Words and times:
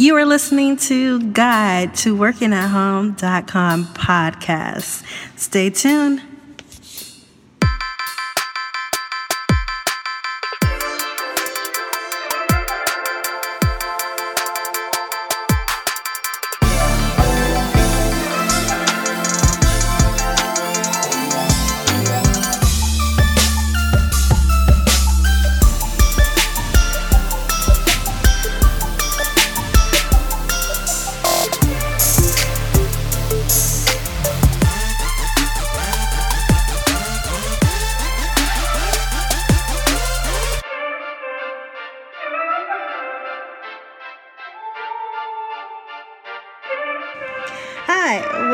You 0.00 0.14
are 0.14 0.24
listening 0.24 0.76
to 0.76 1.18
Guide 1.32 1.92
to 1.96 2.14
Working 2.14 2.52
at 2.52 2.68
Home.com 2.68 3.86
podcast. 3.86 5.02
Stay 5.36 5.70
tuned. 5.70 6.22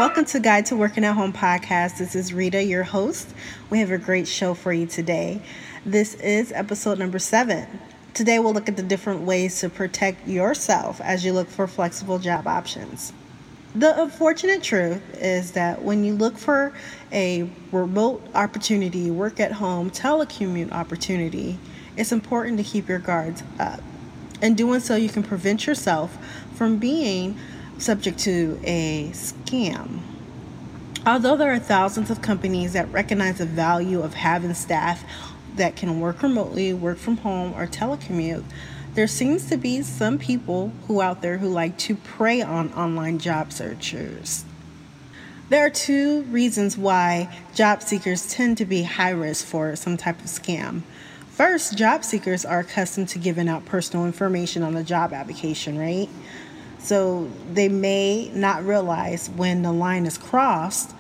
Welcome 0.05 0.27
to 0.27 0.39
Guide 0.39 0.67
to 0.67 0.77
Working 0.77 1.03
at 1.03 1.15
Home 1.15 1.33
podcast. 1.33 1.97
This 1.97 2.15
is 2.15 2.35
Rita, 2.35 2.63
your 2.63 2.83
host. 2.83 3.27
We 3.71 3.79
have 3.79 3.91
a 3.91 3.97
great 3.97 4.29
show 4.29 4.53
for 4.53 4.71
you 4.71 4.85
today. 4.85 5.41
This 5.87 6.13
is 6.17 6.53
episode 6.53 6.99
number 6.99 7.19
seven. 7.19 7.81
Today, 8.13 8.39
we'll 8.39 8.53
look 8.53 8.69
at 8.69 8.77
the 8.77 8.83
different 8.83 9.23
ways 9.23 9.59
to 9.61 9.71
protect 9.71 10.29
yourself 10.29 11.01
as 11.01 11.25
you 11.25 11.33
look 11.33 11.49
for 11.49 11.67
flexible 11.67 12.19
job 12.19 12.47
options. 12.47 13.15
The 13.75 13.99
unfortunate 14.03 14.63
truth 14.63 15.01
is 15.15 15.53
that 15.53 15.81
when 15.81 16.05
you 16.05 16.13
look 16.13 16.37
for 16.37 16.75
a 17.11 17.49
remote 17.73 18.23
opportunity, 18.35 19.11
work 19.11 19.41
at 19.41 19.53
home, 19.53 19.91
telecommute 19.91 20.71
opportunity, 20.71 21.59
it's 21.97 22.13
important 22.13 22.59
to 22.59 22.65
keep 22.65 22.91
your 22.91 22.99
guards 22.99 23.43
up. 23.59 23.81
In 24.43 24.55
doing 24.55 24.81
so, 24.81 24.97
you 24.97 25.09
can 25.09 25.23
prevent 25.23 25.67
yourself 25.67 26.19
from 26.55 26.77
being 26.77 27.39
subject 27.79 28.19
to 28.21 28.59
a 28.65 29.11
scam. 29.13 30.01
Although 31.07 31.37
there 31.37 31.53
are 31.53 31.59
thousands 31.59 32.11
of 32.11 32.23
companies 32.23 32.73
that 32.73 32.91
recognize 32.91 33.39
the 33.39 33.47
value 33.47 34.01
of 34.01 34.15
having 34.15 34.55
staff 34.55 35.05
that 35.57 35.77
can 35.77 36.01
work 36.01 36.23
remotely, 36.23 36.73
work 36.73 36.99
from 36.99 37.19
home, 37.19 37.53
or 37.55 37.67
telecommute, 37.67 38.45
there 38.95 39.07
seems 39.07 39.47
to 39.47 39.57
be 39.57 39.83
some 39.83 40.19
people 40.19 40.73
who 40.87 41.01
out 41.01 41.21
there 41.21 41.39
who 41.39 41.49
like 41.49 41.77
to 41.79 41.97
prey 41.97 42.41
on 42.41 42.73
online 42.73 43.19
job 43.19 43.53
searchers. 43.53 44.45
There 45.51 45.67
are 45.67 45.71
two 45.71 46.23
reasons 46.23 46.79
why 46.79 47.29
job 47.55 47.83
seekers 47.83 48.33
tend 48.33 48.57
to 48.59 48.65
be 48.65 48.83
high 48.83 49.11
risk 49.11 49.45
for 49.45 49.77
some 49.77 49.97
type 49.97 50.21
of 50.21 50.27
scam. 50.27 50.83
First, 51.29 51.77
job 51.77 52.05
seekers 52.05 52.45
are 52.45 52.61
accustomed 52.61 53.09
to 53.11 53.19
giving 53.19 53.49
out 53.49 53.67
personal 53.67 54.07
information 54.07 54.63
on 54.63 54.73
the 54.73 54.85
job 54.85 55.13
application, 55.13 55.77
right? 55.77 56.09
So 56.85 57.31
they 57.51 57.71
may 57.71 58.31
not 58.35 58.63
realize 58.67 59.31
when 59.31 59.63
the 59.63 59.73
line 59.73 60.05
is 60.05 60.19
crossed 60.19 60.95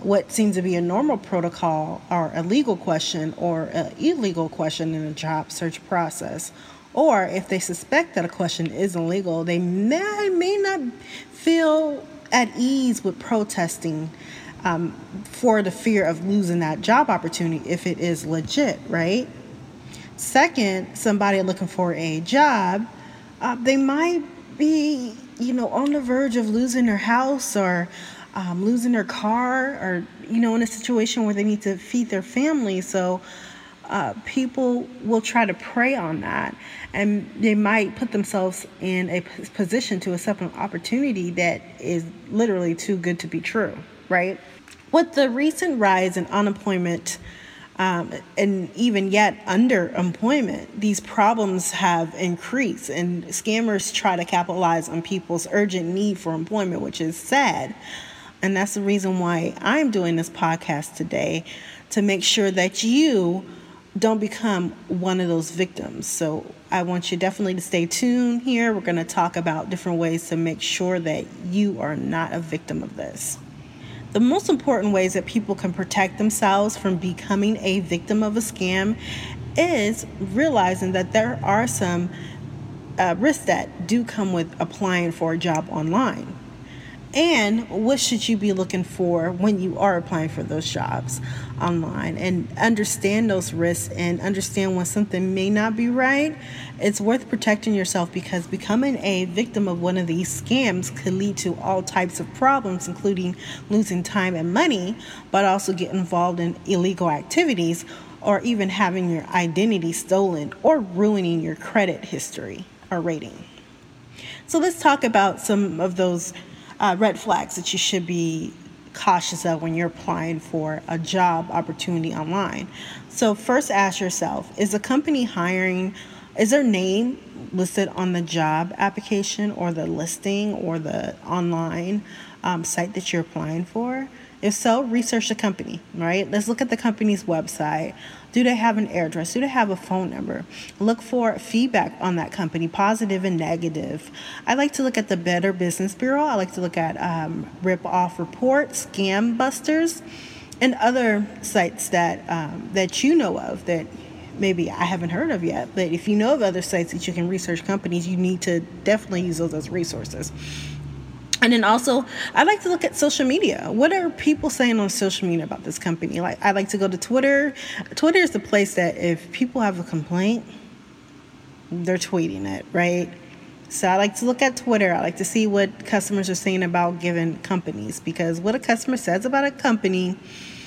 what 0.00 0.32
seems 0.32 0.56
to 0.56 0.62
be 0.62 0.76
a 0.76 0.80
normal 0.80 1.18
protocol 1.18 2.00
or 2.10 2.30
a 2.34 2.42
legal 2.42 2.74
question 2.74 3.34
or 3.36 3.64
an 3.64 3.92
illegal 3.98 4.48
question 4.48 4.94
in 4.94 5.02
a 5.04 5.12
job 5.12 5.52
search 5.52 5.86
process. 5.88 6.52
Or 6.94 7.24
if 7.24 7.50
they 7.50 7.58
suspect 7.58 8.14
that 8.14 8.24
a 8.24 8.28
question 8.28 8.68
is 8.68 8.96
illegal, 8.96 9.44
they 9.44 9.58
may, 9.58 10.30
may 10.32 10.56
not 10.56 10.80
feel 11.32 12.06
at 12.32 12.50
ease 12.56 13.04
with 13.04 13.18
protesting 13.18 14.08
um, 14.64 14.92
for 15.24 15.60
the 15.60 15.70
fear 15.70 16.06
of 16.06 16.26
losing 16.26 16.60
that 16.60 16.80
job 16.80 17.10
opportunity 17.10 17.68
if 17.68 17.86
it 17.86 17.98
is 17.98 18.24
legit, 18.24 18.80
right? 18.88 19.28
Second, 20.16 20.96
somebody 20.96 21.42
looking 21.42 21.68
for 21.68 21.92
a 21.92 22.20
job, 22.20 22.86
uh, 23.42 23.54
they 23.56 23.76
might 23.76 24.22
be 24.56 25.14
you 25.38 25.52
know, 25.52 25.68
on 25.68 25.92
the 25.92 26.00
verge 26.00 26.36
of 26.36 26.48
losing 26.48 26.86
their 26.86 26.96
house 26.96 27.56
or 27.56 27.88
um, 28.34 28.64
losing 28.64 28.92
their 28.92 29.04
car 29.04 29.74
or, 29.74 30.06
you 30.28 30.40
know, 30.40 30.54
in 30.54 30.62
a 30.62 30.66
situation 30.66 31.24
where 31.24 31.34
they 31.34 31.44
need 31.44 31.62
to 31.62 31.76
feed 31.76 32.10
their 32.10 32.22
family. 32.22 32.80
So 32.80 33.20
uh, 33.88 34.14
people 34.24 34.88
will 35.04 35.20
try 35.20 35.46
to 35.46 35.54
prey 35.54 35.94
on 35.94 36.20
that 36.20 36.56
and 36.92 37.30
they 37.38 37.54
might 37.54 37.94
put 37.96 38.12
themselves 38.12 38.66
in 38.80 39.08
a 39.10 39.20
position 39.54 40.00
to 40.00 40.12
accept 40.12 40.40
an 40.40 40.52
opportunity 40.56 41.30
that 41.30 41.62
is 41.80 42.04
literally 42.30 42.74
too 42.74 42.96
good 42.96 43.18
to 43.20 43.26
be 43.26 43.40
true, 43.40 43.76
right? 44.08 44.40
With 44.92 45.12
the 45.12 45.30
recent 45.30 45.78
rise 45.78 46.16
in 46.16 46.26
unemployment, 46.26 47.18
um, 47.78 48.10
and 48.38 48.74
even 48.74 49.10
yet 49.10 49.44
underemployment, 49.46 50.68
these 50.78 50.98
problems 51.00 51.70
have 51.72 52.14
increased, 52.14 52.88
and 52.88 53.24
scammers 53.26 53.92
try 53.92 54.16
to 54.16 54.24
capitalize 54.24 54.88
on 54.88 55.02
people's 55.02 55.46
urgent 55.52 55.86
need 55.86 56.18
for 56.18 56.32
employment, 56.32 56.80
which 56.80 57.00
is 57.00 57.16
sad. 57.16 57.74
And 58.42 58.56
that's 58.56 58.74
the 58.74 58.80
reason 58.80 59.18
why 59.18 59.54
I'm 59.60 59.90
doing 59.90 60.16
this 60.16 60.30
podcast 60.30 60.94
today 60.96 61.44
to 61.90 62.02
make 62.02 62.22
sure 62.22 62.50
that 62.50 62.82
you 62.82 63.44
don't 63.98 64.18
become 64.18 64.70
one 64.88 65.20
of 65.20 65.28
those 65.28 65.50
victims. 65.50 66.06
So 66.06 66.44
I 66.70 66.82
want 66.82 67.10
you 67.10 67.16
definitely 67.16 67.54
to 67.54 67.60
stay 67.60 67.86
tuned 67.86 68.42
here. 68.42 68.74
We're 68.74 68.80
going 68.80 68.96
to 68.96 69.04
talk 69.04 69.36
about 69.36 69.70
different 69.70 69.98
ways 69.98 70.28
to 70.28 70.36
make 70.36 70.60
sure 70.60 70.98
that 70.98 71.24
you 71.46 71.80
are 71.80 71.96
not 71.96 72.32
a 72.32 72.40
victim 72.40 72.82
of 72.82 72.96
this. 72.96 73.38
The 74.16 74.20
most 74.20 74.48
important 74.48 74.94
ways 74.94 75.12
that 75.12 75.26
people 75.26 75.54
can 75.54 75.74
protect 75.74 76.16
themselves 76.16 76.74
from 76.74 76.96
becoming 76.96 77.58
a 77.58 77.80
victim 77.80 78.22
of 78.22 78.34
a 78.34 78.40
scam 78.40 78.96
is 79.58 80.06
realizing 80.18 80.92
that 80.92 81.12
there 81.12 81.38
are 81.42 81.66
some 81.66 82.08
uh, 82.98 83.14
risks 83.18 83.44
that 83.44 83.86
do 83.86 84.06
come 84.06 84.32
with 84.32 84.58
applying 84.58 85.12
for 85.12 85.34
a 85.34 85.36
job 85.36 85.68
online. 85.70 86.35
And 87.16 87.70
what 87.70 87.98
should 87.98 88.28
you 88.28 88.36
be 88.36 88.52
looking 88.52 88.84
for 88.84 89.32
when 89.32 89.58
you 89.58 89.78
are 89.78 89.96
applying 89.96 90.28
for 90.28 90.42
those 90.42 90.70
jobs 90.70 91.22
online? 91.58 92.18
And 92.18 92.46
understand 92.58 93.30
those 93.30 93.54
risks 93.54 93.92
and 93.94 94.20
understand 94.20 94.76
when 94.76 94.84
something 94.84 95.34
may 95.34 95.48
not 95.48 95.76
be 95.76 95.88
right. 95.88 96.36
It's 96.78 97.00
worth 97.00 97.30
protecting 97.30 97.72
yourself 97.74 98.12
because 98.12 98.46
becoming 98.46 98.98
a 98.98 99.24
victim 99.24 99.66
of 99.66 99.80
one 99.80 99.96
of 99.96 100.06
these 100.06 100.42
scams 100.42 100.94
could 100.94 101.14
lead 101.14 101.38
to 101.38 101.58
all 101.58 101.82
types 101.82 102.20
of 102.20 102.32
problems, 102.34 102.86
including 102.86 103.34
losing 103.70 104.02
time 104.02 104.34
and 104.34 104.52
money, 104.52 104.94
but 105.30 105.46
also 105.46 105.72
get 105.72 105.94
involved 105.94 106.38
in 106.38 106.54
illegal 106.66 107.10
activities 107.10 107.86
or 108.20 108.42
even 108.42 108.68
having 108.68 109.08
your 109.08 109.24
identity 109.28 109.94
stolen 109.94 110.52
or 110.62 110.80
ruining 110.80 111.40
your 111.40 111.56
credit 111.56 112.04
history 112.04 112.66
or 112.90 113.00
rating. 113.00 113.42
So 114.46 114.58
let's 114.58 114.80
talk 114.80 115.02
about 115.02 115.40
some 115.40 115.80
of 115.80 115.96
those 115.96 116.34
uh, 116.80 116.96
red 116.98 117.18
flags 117.18 117.56
that 117.56 117.72
you 117.72 117.78
should 117.78 118.06
be 118.06 118.52
cautious 118.96 119.44
of 119.44 119.62
when 119.62 119.74
you're 119.74 119.88
applying 119.88 120.40
for 120.40 120.82
a 120.88 120.98
job 120.98 121.50
opportunity 121.50 122.14
online. 122.14 122.66
So, 123.08 123.34
first 123.34 123.70
ask 123.70 124.00
yourself 124.00 124.58
is 124.58 124.72
the 124.72 124.80
company 124.80 125.24
hiring, 125.24 125.94
is 126.38 126.50
their 126.50 126.64
name 126.64 127.50
listed 127.52 127.88
on 127.88 128.12
the 128.12 128.22
job 128.22 128.74
application 128.78 129.52
or 129.52 129.72
the 129.72 129.86
listing 129.86 130.54
or 130.54 130.78
the 130.78 131.14
online 131.26 132.02
um, 132.42 132.64
site 132.64 132.94
that 132.94 133.12
you're 133.12 133.22
applying 133.22 133.64
for? 133.64 134.08
If 134.42 134.54
so, 134.54 134.82
research 134.82 135.28
the 135.28 135.34
company, 135.34 135.80
right? 135.94 136.30
Let's 136.30 136.46
look 136.46 136.60
at 136.60 136.68
the 136.68 136.76
company's 136.76 137.24
website. 137.24 137.94
Do 138.36 138.44
they 138.44 138.56
have 138.56 138.76
an 138.76 138.88
address? 138.88 139.32
Do 139.32 139.40
they 139.40 139.48
have 139.48 139.70
a 139.70 139.76
phone 139.76 140.10
number? 140.10 140.44
Look 140.78 141.00
for 141.00 141.38
feedback 141.38 141.96
on 142.02 142.16
that 142.16 142.32
company, 142.32 142.68
positive 142.68 143.24
and 143.24 143.38
negative. 143.38 144.10
I 144.46 144.52
like 144.52 144.74
to 144.74 144.82
look 144.82 144.98
at 144.98 145.08
the 145.08 145.16
Better 145.16 145.54
Business 145.54 145.94
Bureau. 145.94 146.22
I 146.22 146.34
like 146.34 146.52
to 146.52 146.60
look 146.60 146.76
at 146.76 147.00
um, 147.00 147.48
Rip 147.62 147.86
Off 147.86 148.18
Report, 148.18 148.72
Scam 148.72 149.38
Busters, 149.38 150.02
and 150.60 150.74
other 150.74 151.26
sites 151.40 151.88
that 151.88 152.28
um, 152.28 152.68
that 152.74 153.02
you 153.02 153.14
know 153.14 153.38
of 153.38 153.64
that 153.64 153.86
maybe 154.38 154.70
I 154.70 154.84
haven't 154.84 155.10
heard 155.10 155.30
of 155.30 155.42
yet. 155.42 155.70
But 155.74 155.92
if 155.92 156.06
you 156.06 156.14
know 156.14 156.34
of 156.34 156.42
other 156.42 156.60
sites 156.60 156.92
that 156.92 157.06
you 157.06 157.14
can 157.14 157.28
research 157.28 157.64
companies, 157.64 158.06
you 158.06 158.18
need 158.18 158.42
to 158.42 158.60
definitely 158.84 159.22
use 159.22 159.38
those 159.38 159.54
as 159.54 159.70
resources. 159.70 160.30
And 161.46 161.52
then 161.52 161.62
also, 161.62 162.04
I 162.34 162.42
like 162.42 162.60
to 162.62 162.68
look 162.68 162.82
at 162.82 162.96
social 162.96 163.24
media. 163.24 163.70
What 163.70 163.92
are 163.92 164.10
people 164.10 164.50
saying 164.50 164.80
on 164.80 164.90
social 164.90 165.28
media 165.28 165.44
about 165.44 165.62
this 165.62 165.78
company? 165.78 166.20
Like, 166.20 166.44
I 166.44 166.50
like 166.50 166.70
to 166.70 166.76
go 166.76 166.88
to 166.88 166.98
Twitter. 166.98 167.54
Twitter 167.94 168.18
is 168.18 168.32
the 168.32 168.40
place 168.40 168.74
that 168.74 168.96
if 168.96 169.30
people 169.30 169.60
have 169.60 169.78
a 169.78 169.84
complaint, 169.84 170.44
they're 171.70 171.98
tweeting 171.98 172.52
it, 172.52 172.66
right? 172.72 173.08
So 173.68 173.86
I 173.86 173.96
like 173.96 174.16
to 174.16 174.24
look 174.24 174.42
at 174.42 174.56
Twitter. 174.56 174.92
I 174.92 175.00
like 175.00 175.18
to 175.18 175.24
see 175.24 175.46
what 175.46 175.86
customers 175.86 176.28
are 176.28 176.34
saying 176.34 176.64
about 176.64 176.98
given 176.98 177.38
companies 177.44 178.00
because 178.00 178.40
what 178.40 178.56
a 178.56 178.58
customer 178.58 178.96
says 178.96 179.24
about 179.24 179.44
a 179.44 179.52
company 179.52 180.18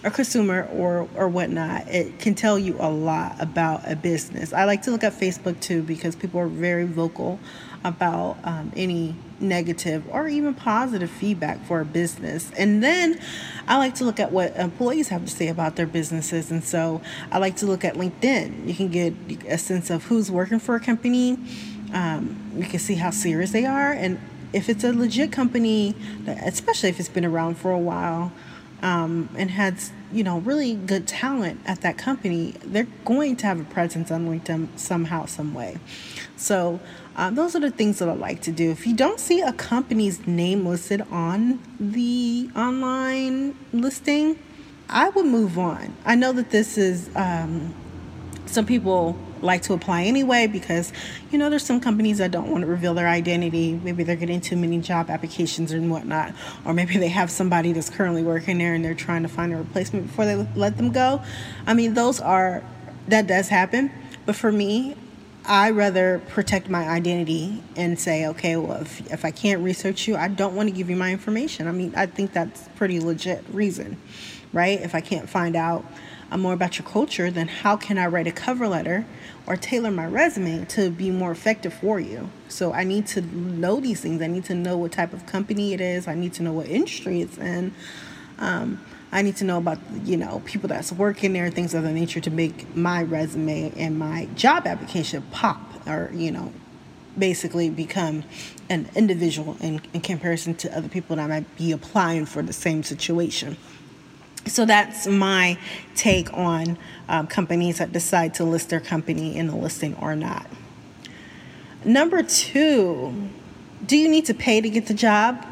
or 0.05 0.11
consumer 0.11 0.69
or 0.71 1.09
or 1.13 1.27
whatnot, 1.27 1.89
it 1.89 2.19
can 2.19 2.35
tell 2.35 2.57
you 2.57 2.77
a 2.79 2.89
lot 2.89 3.35
about 3.41 3.81
a 3.83 3.97
business. 3.97 4.53
I 4.53 4.63
like 4.63 4.83
to 4.83 4.91
look 4.91 5.03
at 5.03 5.11
Facebook 5.11 5.59
too 5.59 5.83
because 5.83 6.15
people 6.15 6.39
are 6.39 6.47
very 6.47 6.85
vocal 6.85 7.37
about 7.83 8.37
um, 8.45 8.71
any 8.77 9.13
negative 9.41 10.03
or 10.11 10.27
even 10.27 10.53
positive 10.53 11.09
feedback 11.09 11.63
for 11.65 11.81
a 11.81 11.85
business. 11.85 12.51
And 12.57 12.83
then 12.83 13.19
I 13.67 13.77
like 13.77 13.95
to 13.95 14.03
look 14.03 14.19
at 14.19 14.31
what 14.31 14.55
employees 14.55 15.09
have 15.09 15.25
to 15.25 15.31
say 15.31 15.47
about 15.47 15.75
their 15.75 15.87
businesses. 15.87 16.51
And 16.51 16.63
so 16.63 17.01
I 17.31 17.37
like 17.37 17.55
to 17.57 17.65
look 17.65 17.83
at 17.85 17.95
LinkedIn. 17.95 18.67
You 18.67 18.73
can 18.73 18.89
get 18.89 19.13
a 19.47 19.57
sense 19.57 19.89
of 19.89 20.05
who's 20.05 20.31
working 20.31 20.59
for 20.59 20.75
a 20.75 20.79
company. 20.79 21.37
Um, 21.93 22.51
you 22.55 22.65
can 22.65 22.79
see 22.79 22.95
how 22.95 23.11
serious 23.11 23.51
they 23.51 23.65
are. 23.65 23.91
And 23.91 24.19
if 24.53 24.69
it's 24.69 24.83
a 24.83 24.91
legit 24.91 25.31
company, 25.31 25.95
especially 26.27 26.89
if 26.89 26.99
it's 26.99 27.09
been 27.09 27.25
around 27.25 27.57
for 27.57 27.71
a 27.71 27.79
while, 27.79 28.31
um, 28.81 29.29
and 29.37 29.51
has 29.51 29.91
you 30.11 30.23
know 30.23 30.39
really 30.39 30.75
good 30.75 31.07
talent 31.07 31.61
at 31.65 31.81
that 31.81 31.97
company, 31.97 32.55
they're 32.63 32.87
going 33.05 33.35
to 33.37 33.45
have 33.47 33.59
a 33.59 33.63
presence 33.63 34.11
on 34.11 34.27
LinkedIn 34.27 34.77
somehow, 34.77 35.25
some 35.25 35.53
way. 35.53 35.77
So 36.35 36.79
uh, 37.15 37.29
those 37.29 37.55
are 37.55 37.59
the 37.59 37.71
things 37.71 37.99
that 37.99 38.09
I 38.09 38.13
like 38.13 38.41
to 38.43 38.51
do. 38.51 38.71
If 38.71 38.87
you 38.87 38.95
don't 38.95 39.19
see 39.19 39.41
a 39.41 39.53
company's 39.53 40.25
name 40.25 40.65
listed 40.65 41.01
on 41.11 41.59
the 41.79 42.49
online 42.55 43.57
listing, 43.73 44.39
I 44.89 45.09
would 45.09 45.25
move 45.25 45.59
on. 45.59 45.95
I 46.05 46.15
know 46.15 46.33
that 46.33 46.49
this 46.49 46.77
is 46.77 47.09
um, 47.15 47.73
some 48.49 48.65
people 48.65 49.17
like 49.41 49.61
to 49.61 49.73
apply 49.73 50.03
anyway 50.03 50.47
because 50.47 50.91
you 51.31 51.37
know 51.37 51.49
there's 51.49 51.63
some 51.63 51.79
companies 51.79 52.17
that 52.17 52.31
don't 52.31 52.51
want 52.51 52.61
to 52.61 52.67
reveal 52.67 52.93
their 52.93 53.07
identity 53.07 53.79
maybe 53.83 54.03
they're 54.03 54.15
getting 54.15 54.41
too 54.41 54.57
many 54.57 54.79
job 54.79 55.09
applications 55.09 55.71
and 55.71 55.89
whatnot 55.89 56.33
or 56.65 56.73
maybe 56.73 56.97
they 56.97 57.07
have 57.07 57.31
somebody 57.31 57.71
that's 57.71 57.89
currently 57.89 58.23
working 58.23 58.57
there 58.57 58.73
and 58.73 58.83
they're 58.83 58.93
trying 58.93 59.23
to 59.23 59.29
find 59.29 59.53
a 59.53 59.57
replacement 59.57 60.07
before 60.07 60.25
they 60.25 60.35
let 60.55 60.75
them 60.77 60.91
go 60.91 61.21
i 61.67 61.73
mean 61.73 61.93
those 61.93 62.19
are 62.19 62.63
that 63.07 63.27
does 63.27 63.47
happen 63.47 63.91
but 64.25 64.35
for 64.35 64.51
me 64.51 64.95
I 65.45 65.71
rather 65.71 66.19
protect 66.29 66.69
my 66.69 66.87
identity 66.87 67.63
and 67.75 67.99
say, 67.99 68.27
okay, 68.27 68.55
well, 68.55 68.81
if, 68.81 69.11
if 69.11 69.25
I 69.25 69.31
can't 69.31 69.63
research 69.63 70.07
you, 70.07 70.15
I 70.15 70.27
don't 70.27 70.55
want 70.55 70.69
to 70.69 70.75
give 70.75 70.91
you 70.91 70.95
my 70.95 71.11
information. 71.11 71.67
I 71.67 71.71
mean, 71.71 71.91
I 71.95 72.05
think 72.05 72.33
that's 72.33 72.67
pretty 72.75 72.99
legit 72.99 73.43
reason, 73.51 73.97
right? 74.53 74.79
If 74.79 74.93
I 74.93 75.01
can't 75.01 75.27
find 75.27 75.55
out 75.55 75.83
uh, 76.31 76.37
more 76.37 76.53
about 76.53 76.77
your 76.77 76.87
culture, 76.87 77.31
then 77.31 77.47
how 77.47 77.75
can 77.75 77.97
I 77.97 78.07
write 78.07 78.27
a 78.27 78.31
cover 78.31 78.67
letter 78.67 79.05
or 79.47 79.55
tailor 79.55 79.91
my 79.91 80.05
resume 80.05 80.65
to 80.65 80.89
be 80.89 81.11
more 81.11 81.31
effective 81.31 81.73
for 81.73 81.99
you? 81.99 82.29
So 82.47 82.73
I 82.73 82.83
need 82.83 83.07
to 83.07 83.21
know 83.21 83.79
these 83.79 84.01
things. 84.01 84.21
I 84.21 84.27
need 84.27 84.45
to 84.45 84.55
know 84.55 84.77
what 84.77 84.91
type 84.91 85.13
of 85.13 85.25
company 85.25 85.73
it 85.73 85.81
is. 85.81 86.07
I 86.07 86.15
need 86.15 86.33
to 86.33 86.43
know 86.43 86.53
what 86.53 86.67
industry 86.67 87.21
it's 87.21 87.37
in. 87.37 87.73
Um, 88.37 88.79
I 89.11 89.21
need 89.21 89.37
to 89.37 89.43
know 89.43 89.57
about 89.57 89.79
you 90.03 90.17
know 90.17 90.41
people 90.45 90.69
that's 90.69 90.91
working 90.91 91.33
there, 91.33 91.49
things 91.49 91.73
of 91.73 91.83
that 91.83 91.93
nature, 91.93 92.19
to 92.19 92.29
make 92.29 92.75
my 92.75 93.01
resume 93.01 93.73
and 93.75 93.97
my 93.97 94.27
job 94.35 94.67
application 94.67 95.23
pop, 95.31 95.59
or 95.87 96.11
you 96.13 96.31
know, 96.31 96.53
basically 97.17 97.69
become 97.69 98.23
an 98.69 98.87
individual 98.95 99.57
in, 99.61 99.81
in 99.93 100.01
comparison 100.01 100.53
to 100.55 100.77
other 100.77 100.87
people 100.87 101.15
that 101.15 101.27
might 101.27 101.57
be 101.57 101.71
applying 101.71 102.25
for 102.25 102.43
the 102.43 102.53
same 102.53 102.83
situation. 102.83 103.57
So 104.45 104.65
that's 104.65 105.07
my 105.07 105.57
take 105.95 106.33
on 106.33 106.77
um, 107.07 107.27
companies 107.27 107.79
that 107.79 107.91
decide 107.91 108.33
to 108.35 108.43
list 108.43 108.69
their 108.69 108.79
company 108.79 109.35
in 109.35 109.49
a 109.49 109.57
listing 109.57 109.95
or 109.95 110.15
not. 110.15 110.47
Number 111.85 112.23
two, 112.23 113.29
do 113.85 113.97
you 113.97 114.09
need 114.09 114.25
to 114.25 114.33
pay 114.33 114.61
to 114.61 114.69
get 114.69 114.87
the 114.87 114.93
job? 114.93 115.45